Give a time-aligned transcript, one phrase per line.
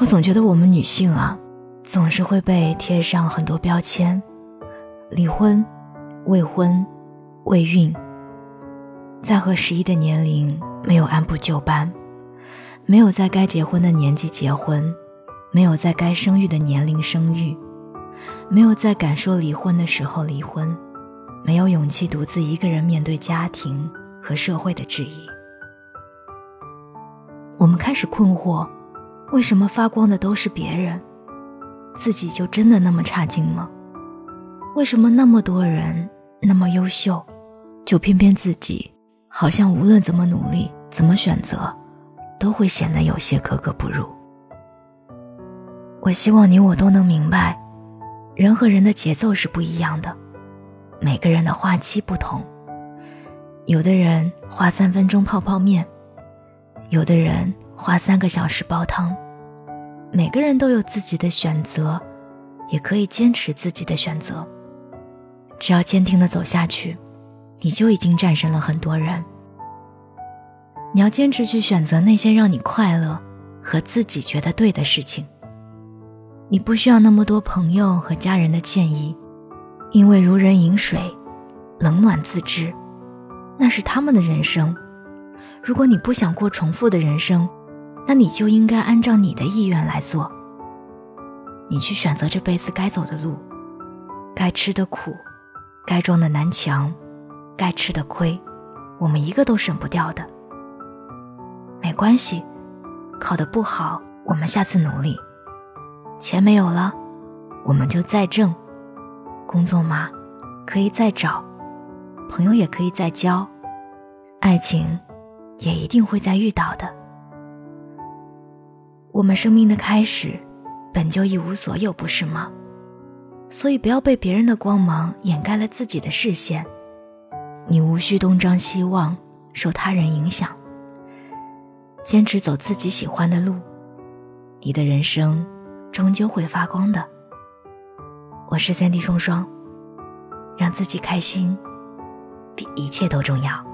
[0.00, 1.36] 我总觉得我们女性啊，
[1.82, 4.22] 总是会被贴上很多标签：
[5.10, 5.64] 离婚、
[6.26, 6.86] 未婚、
[7.46, 7.92] 未孕，
[9.20, 11.92] 在和十一的年龄没有按部就班，
[12.86, 14.94] 没有在该结婚的年纪结婚，
[15.50, 17.58] 没有在该生育的年龄生育，
[18.48, 20.76] 没有在敢说离婚的时候离婚，
[21.44, 23.90] 没有勇气独自一个人面对家庭
[24.22, 25.26] 和社会的质疑。
[27.58, 28.64] 我们开始困惑。
[29.30, 30.98] 为什么发光的都是别人，
[31.94, 33.68] 自己就真的那么差劲吗？
[34.74, 36.08] 为什么那么多人
[36.40, 37.22] 那么优秀，
[37.84, 38.90] 就偏偏自己
[39.28, 41.74] 好像无论怎么努力、怎么选择，
[42.40, 44.06] 都会显得有些格格不入？
[46.00, 47.60] 我希望你我都能明白，
[48.34, 50.16] 人和人的节奏是不一样的，
[51.02, 52.42] 每个人的花期不同。
[53.66, 55.86] 有的人花三分钟泡泡面，
[56.88, 57.52] 有的人。
[57.80, 59.16] 花三个小时煲汤，
[60.12, 61.98] 每个人都有自己的选择，
[62.70, 64.44] 也可以坚持自己的选择。
[65.60, 66.98] 只要坚定的走下去，
[67.60, 69.24] 你就已经战胜了很多人。
[70.92, 73.16] 你要坚持去选择那些让你快乐
[73.62, 75.24] 和自己觉得对的事情。
[76.48, 79.16] 你不需要那么多朋友和家人的建议，
[79.92, 80.98] 因为如人饮水，
[81.78, 82.74] 冷暖自知，
[83.56, 84.74] 那是他们的人生。
[85.62, 87.48] 如果你不想过重复的人生，
[88.08, 90.32] 那你就应该按照你的意愿来做。
[91.68, 93.36] 你去选择这辈子该走的路，
[94.34, 95.14] 该吃的苦，
[95.86, 96.90] 该撞的南墙，
[97.54, 98.40] 该吃的亏，
[98.98, 100.26] 我们一个都省不掉的。
[101.82, 102.42] 没关系，
[103.20, 105.14] 考得不好，我们下次努力。
[106.18, 106.94] 钱没有了，
[107.66, 108.54] 我们就再挣。
[109.46, 110.08] 工作嘛，
[110.66, 111.44] 可以再找，
[112.30, 113.46] 朋友也可以再交，
[114.40, 114.98] 爱情，
[115.58, 116.90] 也一定会再遇到的。
[119.18, 120.38] 我们生命的开始，
[120.94, 122.48] 本就一无所有，不是吗？
[123.50, 126.64] 所以不要被别人的光芒掩盖了自己的视线。
[127.66, 129.16] 你无需东张西望，
[129.54, 130.48] 受他人影响。
[132.04, 133.56] 坚持走自己喜欢的路，
[134.60, 135.44] 你的人生
[135.90, 137.04] 终究会发光的。
[138.48, 139.44] 我是三 D 双双，
[140.56, 141.58] 让自己开心，
[142.54, 143.67] 比一切都重要。